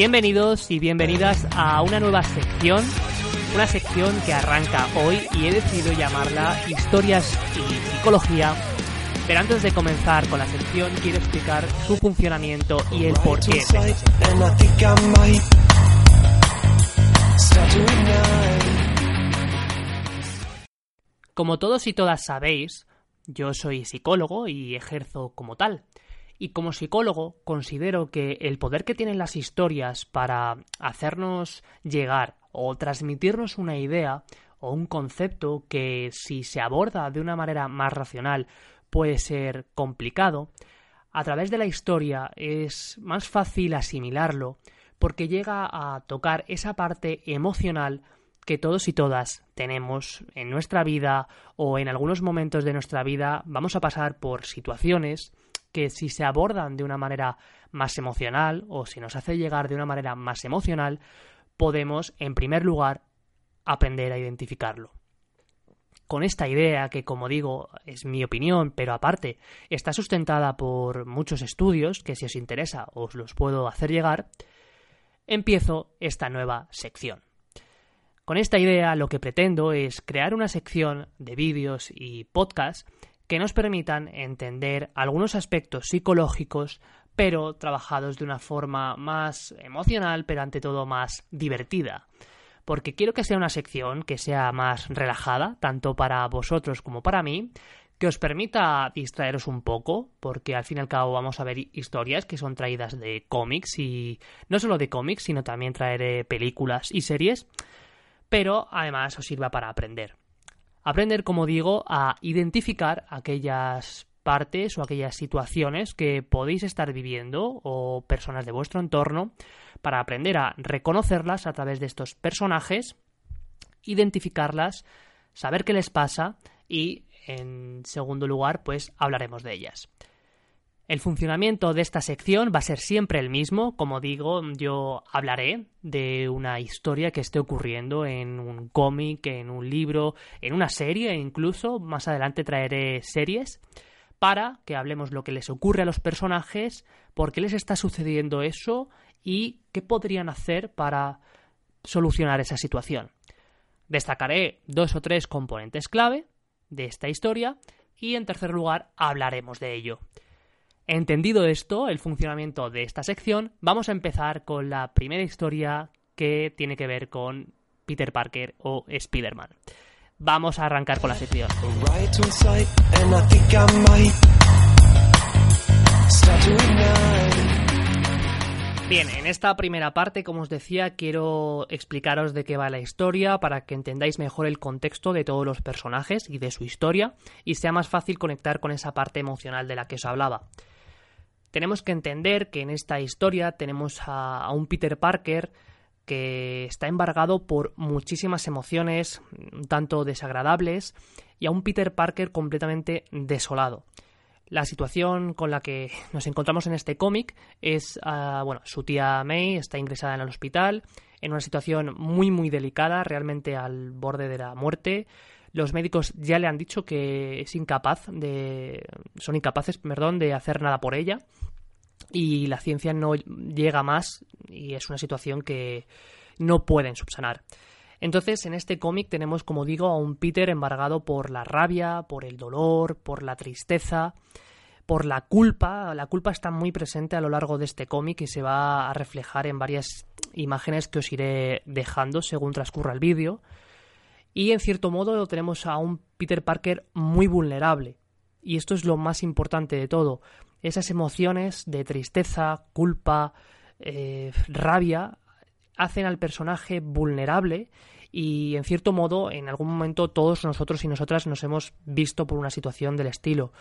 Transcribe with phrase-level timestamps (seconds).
[0.00, 2.82] Bienvenidos y bienvenidas a una nueva sección,
[3.54, 8.54] una sección que arranca hoy y he decidido llamarla Historias y Psicología.
[9.26, 13.60] Pero antes de comenzar con la sección quiero explicar su funcionamiento y el porqué.
[21.34, 22.86] Como todos y todas sabéis,
[23.26, 25.84] yo soy psicólogo y ejerzo como tal.
[26.42, 32.74] Y como psicólogo considero que el poder que tienen las historias para hacernos llegar o
[32.76, 34.24] transmitirnos una idea
[34.58, 38.46] o un concepto que si se aborda de una manera más racional
[38.88, 40.48] puede ser complicado,
[41.12, 44.56] a través de la historia es más fácil asimilarlo
[44.98, 48.00] porque llega a tocar esa parte emocional
[48.46, 53.42] que todos y todas tenemos en nuestra vida o en algunos momentos de nuestra vida
[53.44, 55.34] vamos a pasar por situaciones
[55.72, 57.38] que si se abordan de una manera
[57.70, 61.00] más emocional o si nos hace llegar de una manera más emocional,
[61.56, 63.02] podemos, en primer lugar,
[63.64, 64.92] aprender a identificarlo.
[66.06, 71.40] Con esta idea, que como digo es mi opinión, pero aparte está sustentada por muchos
[71.40, 74.28] estudios, que si os interesa os los puedo hacer llegar,
[75.28, 77.22] empiezo esta nueva sección.
[78.24, 82.86] Con esta idea lo que pretendo es crear una sección de vídeos y podcasts
[83.30, 86.80] que nos permitan entender algunos aspectos psicológicos,
[87.14, 92.08] pero trabajados de una forma más emocional, pero ante todo más divertida.
[92.64, 97.22] Porque quiero que sea una sección que sea más relajada, tanto para vosotros como para
[97.22, 97.52] mí,
[97.98, 101.56] que os permita distraeros un poco, porque al fin y al cabo vamos a ver
[101.72, 104.18] historias que son traídas de cómics y
[104.48, 107.46] no solo de cómics, sino también traeré películas y series,
[108.28, 110.16] pero además os sirva para aprender.
[110.82, 118.04] Aprender, como digo, a identificar aquellas partes o aquellas situaciones que podéis estar viviendo o
[118.06, 119.32] personas de vuestro entorno
[119.82, 122.96] para aprender a reconocerlas a través de estos personajes,
[123.82, 124.84] identificarlas,
[125.32, 126.36] saber qué les pasa
[126.68, 129.88] y, en segundo lugar, pues hablaremos de ellas.
[130.90, 133.76] El funcionamiento de esta sección va a ser siempre el mismo.
[133.76, 139.70] Como digo, yo hablaré de una historia que esté ocurriendo en un cómic, en un
[139.70, 141.78] libro, en una serie incluso.
[141.78, 143.60] Más adelante traeré series
[144.18, 146.84] para que hablemos lo que les ocurre a los personajes,
[147.14, 148.88] por qué les está sucediendo eso
[149.22, 151.20] y qué podrían hacer para
[151.84, 153.12] solucionar esa situación.
[153.86, 156.26] Destacaré dos o tres componentes clave
[156.68, 157.58] de esta historia
[157.96, 160.00] y en tercer lugar hablaremos de ello.
[160.86, 166.52] Entendido esto, el funcionamiento de esta sección, vamos a empezar con la primera historia que
[166.56, 167.54] tiene que ver con
[167.86, 169.50] Peter Parker o Spider-Man.
[170.18, 171.48] Vamos a arrancar con la sección.
[178.90, 183.38] Bien, en esta primera parte, como os decía, quiero explicaros de qué va la historia
[183.38, 187.14] para que entendáis mejor el contexto de todos los personajes y de su historia
[187.44, 190.48] y sea más fácil conectar con esa parte emocional de la que os hablaba
[191.50, 195.50] tenemos que entender que en esta historia tenemos a, un Peter Parker
[196.04, 199.22] que está embargado por muchísimas emociones,
[199.68, 200.94] tanto desagradables,
[201.38, 203.84] y a un Peter Parker completamente desolado.
[204.50, 209.22] La situación con la que nos encontramos en este cómic es, ah, bueno, su tía
[209.24, 210.82] May está ingresada en el hospital,
[211.20, 215.06] en una situación muy muy delicada, realmente al borde de la muerte.
[215.52, 218.84] Los médicos ya le han dicho que es incapaz de.
[219.16, 221.18] son incapaces, perdón, de hacer nada por ella.
[222.12, 225.86] Y la ciencia no llega más y es una situación que
[226.38, 227.42] no pueden subsanar.
[228.00, 232.24] Entonces, en este cómic tenemos, como digo, a un Peter embargado por la rabia, por
[232.24, 234.14] el dolor, por la tristeza,
[234.86, 235.94] por la culpa.
[235.94, 238.94] La culpa está muy presente a lo largo de este cómic y se va a
[238.94, 243.42] reflejar en varias imágenes que os iré dejando según transcurra el vídeo.
[244.32, 247.98] Y en cierto modo tenemos a un Peter Parker muy vulnerable.
[248.42, 250.22] Y esto es lo más importante de todo.
[250.62, 253.34] Esas emociones de tristeza, culpa,
[253.78, 255.18] eh, rabia,
[255.80, 257.70] hacen al personaje vulnerable
[258.12, 262.38] y en cierto modo en algún momento todos nosotros y nosotras nos hemos visto por
[262.38, 263.52] una situación del estilo,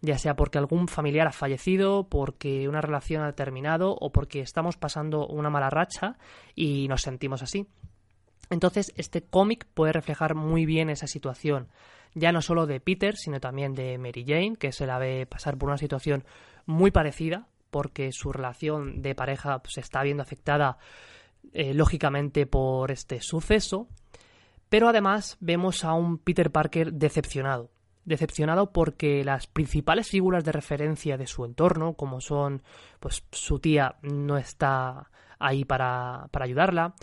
[0.00, 4.76] ya sea porque algún familiar ha fallecido, porque una relación ha terminado o porque estamos
[4.76, 6.16] pasando una mala racha
[6.54, 7.66] y nos sentimos así.
[8.50, 11.68] Entonces, este cómic puede reflejar muy bien esa situación,
[12.14, 15.58] ya no solo de Peter, sino también de Mary Jane, que se la ve pasar
[15.58, 16.24] por una situación
[16.66, 20.78] muy parecida, porque su relación de pareja se está viendo afectada
[21.52, 23.88] eh, lógicamente por este suceso,
[24.68, 27.70] pero además vemos a un Peter Parker decepcionado.
[28.04, 32.62] decepcionado porque las principales figuras de referencia de su entorno, como son,
[33.00, 36.94] pues su tía no está ahí para, para ayudarla,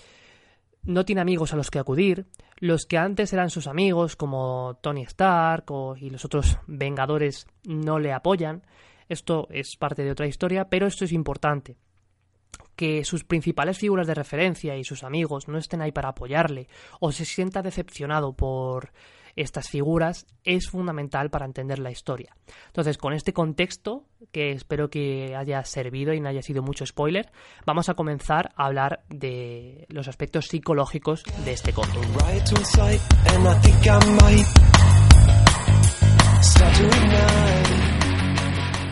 [0.84, 2.26] no tiene amigos a los que acudir,
[2.58, 5.66] los que antes eran sus amigos, como Tony Stark
[5.98, 8.64] y los otros Vengadores, no le apoyan.
[9.10, 11.78] Esto es parte de otra historia, pero esto es importante
[12.76, 16.68] que sus principales figuras de referencia y sus amigos no estén ahí para apoyarle
[17.00, 18.92] o se sienta decepcionado por
[19.36, 22.36] estas figuras es fundamental para entender la historia.
[22.68, 27.32] Entonces, con este contexto, que espero que haya servido y no haya sido mucho spoiler,
[27.66, 31.96] vamos a comenzar a hablar de los aspectos psicológicos de este cómic.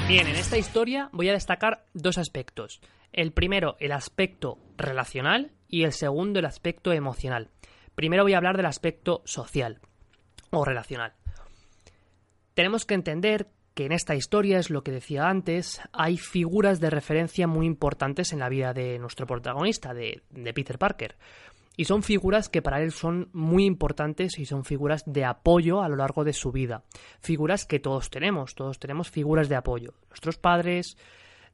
[0.08, 2.82] Bien, en esta historia voy a destacar dos aspectos.
[3.14, 7.50] El primero, el aspecto relacional y el segundo, el aspecto emocional.
[7.94, 9.80] Primero voy a hablar del aspecto social
[10.50, 11.14] o relacional.
[12.56, 16.90] Tenemos que entender que en esta historia es lo que decía antes, hay figuras de
[16.90, 21.16] referencia muy importantes en la vida de nuestro protagonista, de, de Peter Parker.
[21.76, 25.90] Y son figuras que para él son muy importantes y son figuras de apoyo a
[25.90, 26.84] lo largo de su vida.
[27.20, 29.94] Figuras que todos tenemos, todos tenemos figuras de apoyo.
[30.10, 30.98] Nuestros padres,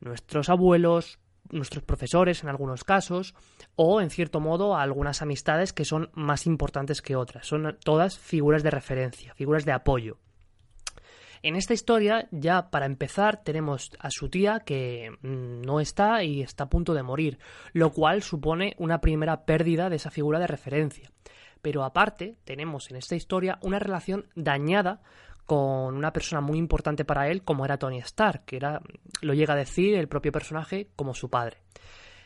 [0.02, 1.20] nuestros abuelos,
[1.52, 3.36] nuestros profesores en algunos casos,
[3.76, 7.48] o en cierto modo algunas amistades que son más importantes que otras.
[7.48, 10.18] Son todas figuras de referencia, figuras de apoyo.
[11.42, 16.42] En esta historia, ya para empezar, tenemos a su tía que mm, no está y
[16.42, 17.40] está a punto de morir,
[17.72, 21.12] lo cual supone una primera pérdida de esa figura de referencia.
[21.62, 25.02] Pero aparte, tenemos en esta historia una relación dañada
[25.50, 28.84] con una persona muy importante para él como era Tony Stark, que era,
[29.22, 31.58] lo llega a decir el propio personaje como su padre.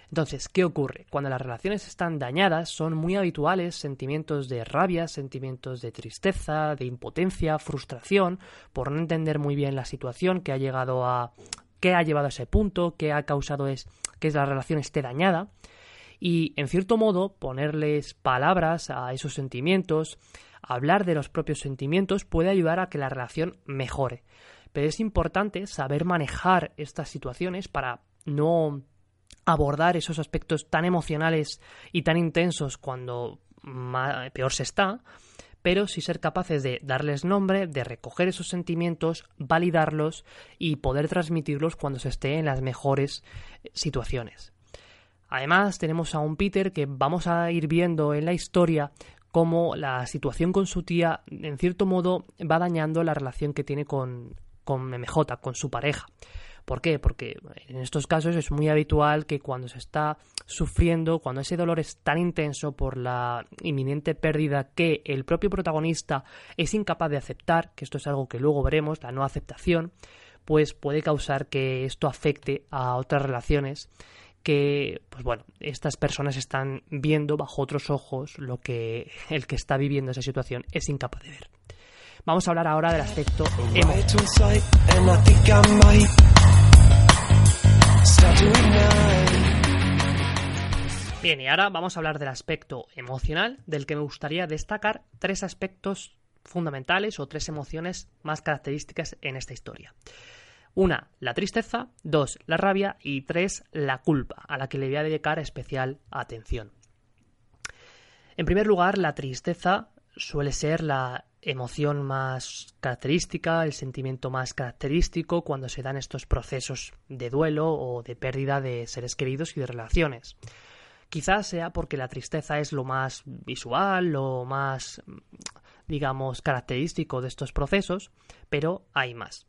[0.09, 1.05] Entonces, ¿qué ocurre?
[1.09, 6.83] Cuando las relaciones están dañadas, son muy habituales sentimientos de rabia, sentimientos de tristeza, de
[6.83, 8.39] impotencia, frustración,
[8.73, 11.31] por no entender muy bien la situación que ha llegado a.
[11.79, 13.87] qué ha llevado a ese punto, qué ha causado es
[14.19, 15.47] que la relación esté dañada.
[16.19, 20.19] Y, en cierto modo, ponerles palabras a esos sentimientos,
[20.63, 24.23] hablar de los propios sentimientos, puede ayudar a que la relación mejore.
[24.71, 28.81] Pero es importante saber manejar estas situaciones para no
[29.45, 31.61] abordar esos aspectos tan emocionales
[31.91, 33.39] y tan intensos cuando
[34.33, 35.01] peor se está,
[35.61, 40.25] pero sí ser capaces de darles nombre, de recoger esos sentimientos, validarlos
[40.59, 43.23] y poder transmitirlos cuando se esté en las mejores
[43.63, 44.53] eh, situaciones.
[45.29, 48.91] Además, tenemos a un Peter que vamos a ir viendo en la historia
[49.33, 53.83] cómo la situación con su tía, en cierto modo, va dañando la relación que tiene
[53.83, 56.05] con, con MJ, con su pareja.
[56.65, 56.99] ¿Por qué?
[56.99, 57.37] Porque
[57.67, 61.97] en estos casos es muy habitual que cuando se está sufriendo, cuando ese dolor es
[61.97, 66.25] tan intenso por la inminente pérdida que el propio protagonista
[66.55, 69.93] es incapaz de aceptar, que esto es algo que luego veremos, la no aceptación,
[70.45, 73.89] pues puede causar que esto afecte a otras relaciones
[74.43, 79.77] que, pues bueno, estas personas están viendo bajo otros ojos lo que el que está
[79.77, 81.49] viviendo esa situación es incapaz de ver.
[82.25, 84.03] Vamos a hablar ahora del aspecto emocional.
[91.21, 95.43] Bien, y ahora vamos a hablar del aspecto emocional, del que me gustaría destacar tres
[95.43, 99.93] aspectos fundamentales o tres emociones más características en esta historia.
[100.75, 104.95] Una, la tristeza, dos, la rabia y tres, la culpa, a la que le voy
[104.95, 106.71] a dedicar especial atención.
[108.37, 115.43] En primer lugar, la tristeza suele ser la emoción más característica, el sentimiento más característico
[115.43, 119.67] cuando se dan estos procesos de duelo o de pérdida de seres queridos y de
[119.67, 120.37] relaciones.
[121.09, 125.03] Quizás sea porque la tristeza es lo más visual, lo más,
[125.87, 128.11] digamos, característico de estos procesos,
[128.49, 129.45] pero hay más.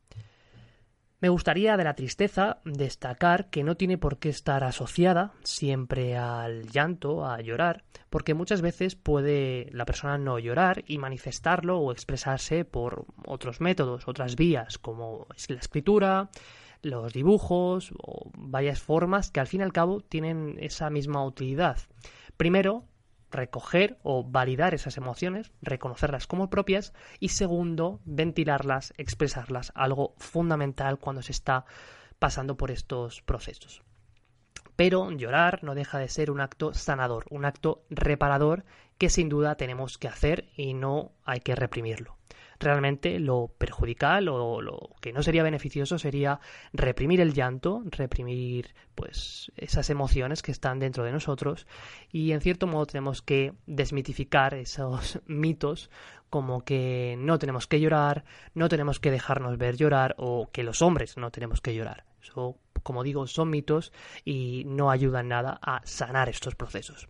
[1.21, 6.69] Me gustaría de la tristeza destacar que no tiene por qué estar asociada siempre al
[6.69, 12.65] llanto, a llorar, porque muchas veces puede la persona no llorar y manifestarlo o expresarse
[12.65, 16.31] por otros métodos, otras vías, como la escritura,
[16.83, 21.79] los dibujos o varias formas que al fin y al cabo tienen esa misma utilidad.
[22.37, 22.85] Primero,
[23.35, 31.21] recoger o validar esas emociones, reconocerlas como propias y segundo, ventilarlas, expresarlas, algo fundamental cuando
[31.21, 31.67] se está
[32.19, 33.83] pasando por estos procesos.
[34.77, 38.65] Pero llorar no deja de ser un acto sanador, un acto reparador
[38.99, 42.17] que sin duda tenemos que hacer y no hay que reprimirlo.
[42.65, 46.41] Realmente lo perjudicial o lo que no sería beneficioso sería
[46.73, 51.67] reprimir el llanto, reprimir pues esas emociones que están dentro de nosotros
[52.11, 55.91] y en cierto modo tenemos que desmitificar esos mitos
[56.31, 60.83] como que no tenemos que llorar, no tenemos que dejarnos ver llorar o que los
[60.83, 62.07] hombres no tenemos que llorar.
[62.21, 63.93] Eso, como digo, son mitos
[64.25, 67.09] y no ayudan nada a sanar estos procesos.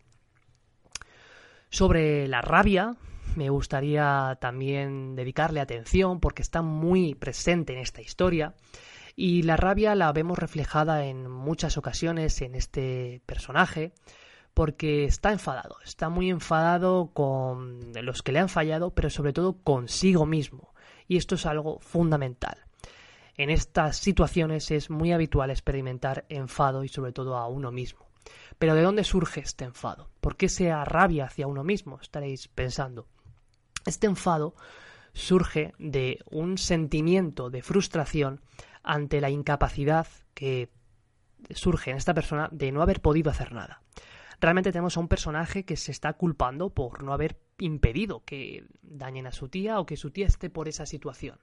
[1.70, 2.96] Sobre la rabia,
[3.36, 8.54] me gustaría también dedicarle atención porque está muy presente en esta historia.
[9.16, 13.92] Y la rabia la vemos reflejada en muchas ocasiones en este personaje
[14.54, 19.58] porque está enfadado, está muy enfadado con los que le han fallado, pero sobre todo
[19.62, 20.74] consigo mismo.
[21.08, 22.58] Y esto es algo fundamental.
[23.36, 28.06] En estas situaciones es muy habitual experimentar enfado y sobre todo a uno mismo.
[28.58, 30.08] Pero ¿de dónde surge este enfado?
[30.20, 31.98] ¿Por qué se rabia hacia uno mismo?
[32.00, 33.06] Estaréis pensando.
[33.86, 34.54] Este enfado
[35.12, 38.40] surge de un sentimiento de frustración
[38.82, 40.70] ante la incapacidad que
[41.50, 43.82] surge en esta persona de no haber podido hacer nada.
[44.40, 49.26] Realmente tenemos a un personaje que se está culpando por no haber impedido que dañen
[49.26, 51.38] a su tía o que su tía esté por esa situación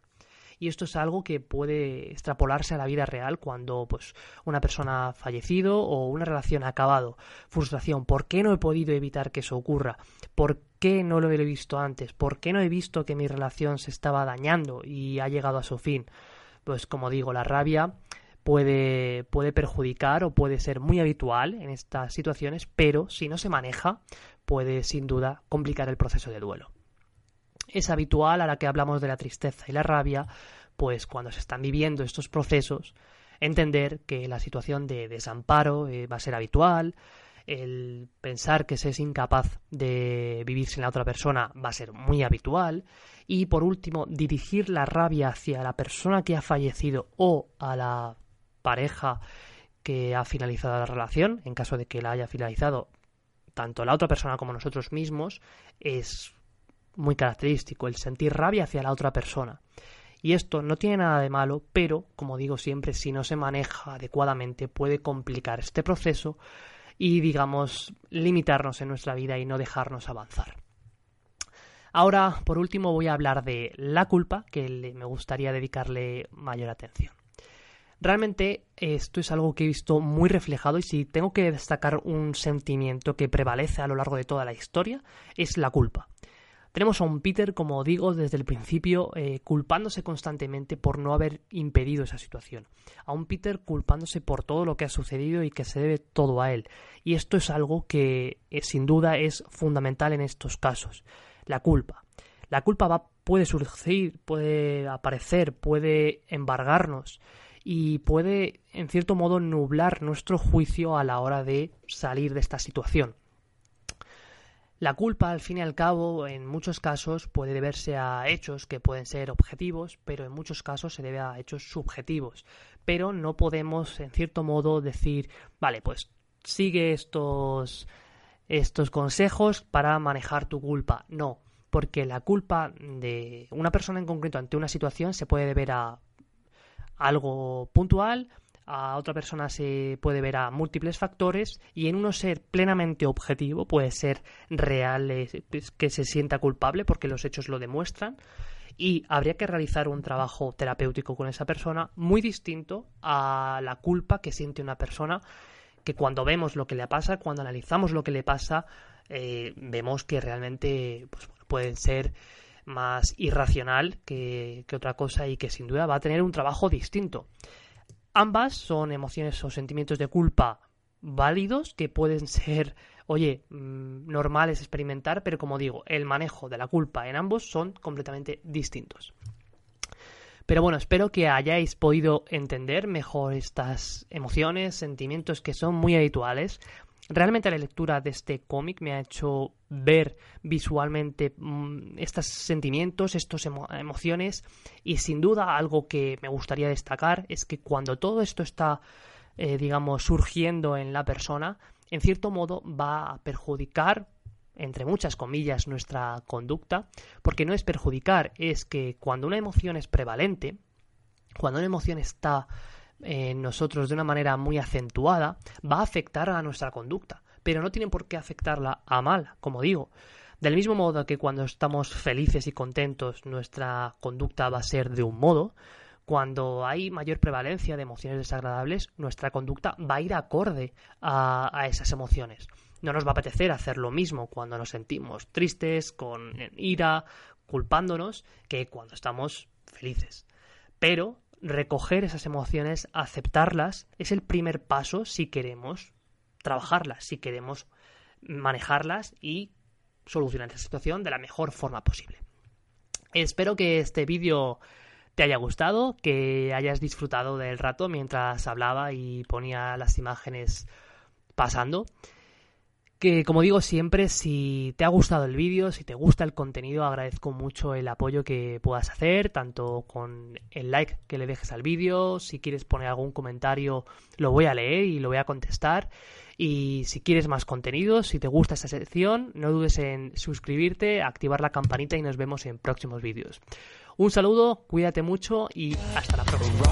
[0.62, 4.14] y esto es algo que puede extrapolarse a la vida real cuando pues
[4.46, 7.18] una persona ha fallecido o una relación ha acabado.
[7.50, 9.98] Frustración, ¿por qué no he podido evitar que eso ocurra?
[10.36, 12.14] ¿Por qué no lo he visto antes?
[12.14, 15.64] ¿Por qué no he visto que mi relación se estaba dañando y ha llegado a
[15.64, 16.06] su fin?
[16.64, 17.96] Pues como digo, la rabia
[18.44, 23.50] puede, puede perjudicar o puede ser muy habitual en estas situaciones, pero si no se
[23.50, 24.02] maneja,
[24.46, 26.72] puede sin duda complicar el proceso de duelo
[27.72, 30.28] es habitual a la que hablamos de la tristeza y la rabia,
[30.78, 32.94] pues cuando se están viviendo estos procesos,
[33.40, 36.96] entender que la situación de desamparo eh, va a ser habitual,
[37.48, 41.92] el pensar que se es incapaz de vivir sin la otra persona va a ser
[41.92, 42.86] muy habitual
[43.28, 48.16] y por último dirigir la rabia hacia la persona que ha fallecido o a la
[48.62, 49.22] pareja
[49.84, 52.90] que ha finalizado la relación, en caso de que la haya finalizado
[53.54, 55.42] tanto la otra persona como nosotros mismos,
[55.80, 56.34] es
[56.96, 59.62] muy característico, el sentir rabia hacia la otra persona.
[60.22, 63.96] Y esto no tiene nada de malo, pero, como digo siempre, si no se maneja
[63.96, 66.38] adecuadamente puede complicar este proceso
[66.98, 70.58] y, digamos, limitarnos en nuestra vida y no dejarnos avanzar.
[71.94, 77.14] Ahora, por último, voy a hablar de la culpa, que me gustaría dedicarle mayor atención.
[78.00, 82.34] Realmente esto es algo que he visto muy reflejado y si tengo que destacar un
[82.34, 85.04] sentimiento que prevalece a lo largo de toda la historia,
[85.38, 86.08] es la culpa.
[86.72, 91.42] Tenemos a un Peter, como digo, desde el principio, eh, culpándose constantemente por no haber
[91.50, 92.68] impedido esa situación.
[93.06, 96.42] A un Peter culpándose por todo lo que ha sucedido y que se debe todo
[96.42, 96.70] a él.
[97.04, 101.04] Y esto es algo que eh, sin duda es fundamental en estos casos.
[101.46, 102.06] La culpa.
[102.50, 107.20] La culpa va, puede surgir, puede aparecer, puede embargarnos
[107.64, 112.60] y puede, en cierto modo, nublar nuestro juicio a la hora de salir de esta
[112.60, 113.16] situación.
[114.82, 118.80] La culpa, al fin y al cabo, en muchos casos puede deberse a hechos que
[118.80, 122.48] pueden ser objetivos, pero en muchos casos se debe a hechos subjetivos.
[122.84, 126.10] Pero no podemos, en cierto modo, decir, vale, pues
[126.44, 127.88] sigue estos,
[128.50, 131.06] estos consejos para manejar tu culpa.
[131.10, 131.38] No,
[131.70, 136.00] porque la culpa de una persona en concreto ante una situación se puede deber a
[136.98, 138.30] algo puntual
[138.66, 143.66] a otra persona se puede ver a múltiples factores y en uno ser plenamente objetivo
[143.66, 148.18] puede ser real pues, que se sienta culpable porque los hechos lo demuestran
[148.78, 154.22] y habría que realizar un trabajo terapéutico con esa persona muy distinto a la culpa
[154.22, 155.22] que siente una persona
[155.84, 158.66] que cuando vemos lo que le pasa, cuando analizamos lo que le pasa,
[159.10, 162.14] eh, vemos que realmente pues, puede ser
[162.66, 167.28] más irracional que otra cosa y que sin duda va a tener un trabajo distinto.
[168.14, 170.60] Ambas son emociones o sentimientos de culpa
[171.02, 172.76] válidos que pueden ser,
[173.08, 177.72] oye, mm, normales experimentar, pero como digo, el manejo de la culpa en ambos son
[177.74, 179.14] completamente distintos.
[180.46, 186.60] Pero bueno, espero que hayáis podido entender mejor estas emociones, sentimientos que son muy habituales
[187.10, 193.46] Realmente la lectura de este cómic me ha hecho ver visualmente mm, estos sentimientos, estas
[193.46, 194.44] emociones
[194.84, 198.82] y sin duda algo que me gustaría destacar es que cuando todo esto está,
[199.38, 201.58] eh, digamos, surgiendo en la persona,
[201.90, 204.08] en cierto modo va a perjudicar
[204.56, 206.88] entre muchas comillas, nuestra conducta,
[207.22, 210.58] porque no es perjudicar, es que cuando una emoción es prevalente,
[211.38, 212.48] cuando una emoción está
[213.04, 215.38] en nosotros de una manera muy acentuada,
[215.70, 219.62] va a afectar a nuestra conducta, pero no tiene por qué afectarla a mal, como
[219.62, 219.90] digo.
[220.40, 225.04] Del mismo modo que cuando estamos felices y contentos nuestra conducta va a ser de
[225.04, 225.54] un modo,
[226.06, 231.68] cuando hay mayor prevalencia de emociones desagradables, nuestra conducta va a ir acorde a, a,
[231.68, 232.48] esas emociones.
[232.82, 237.06] No nos va a apetecer hacer lo mismo cuando nos sentimos tristes, con ira,
[237.46, 240.26] culpándonos, que cuando estamos felices.
[240.80, 245.94] Pero recoger esas emociones, aceptarlas, es el primer paso si queremos
[246.44, 247.68] trabajarlas, si queremos
[248.22, 249.52] manejarlas y
[250.06, 252.20] solucionar esta situación de la mejor forma posible.
[253.14, 254.60] Espero que este vídeo
[255.16, 260.68] te haya gustado, que hayas disfrutado del rato mientras hablaba y ponía las imágenes
[261.36, 261.86] pasando
[263.02, 266.84] que como digo siempre, si te ha gustado el vídeo, si te gusta el contenido,
[266.86, 271.64] agradezco mucho el apoyo que puedas hacer, tanto con el like que le dejes al
[271.64, 273.86] vídeo, si quieres poner algún comentario,
[274.18, 275.90] lo voy a leer y lo voy a contestar.
[276.38, 281.42] Y si quieres más contenido, si te gusta esta sección, no dudes en suscribirte, activar
[281.42, 283.42] la campanita y nos vemos en próximos vídeos.
[283.98, 286.66] Un saludo, cuídate mucho y hasta la próxima.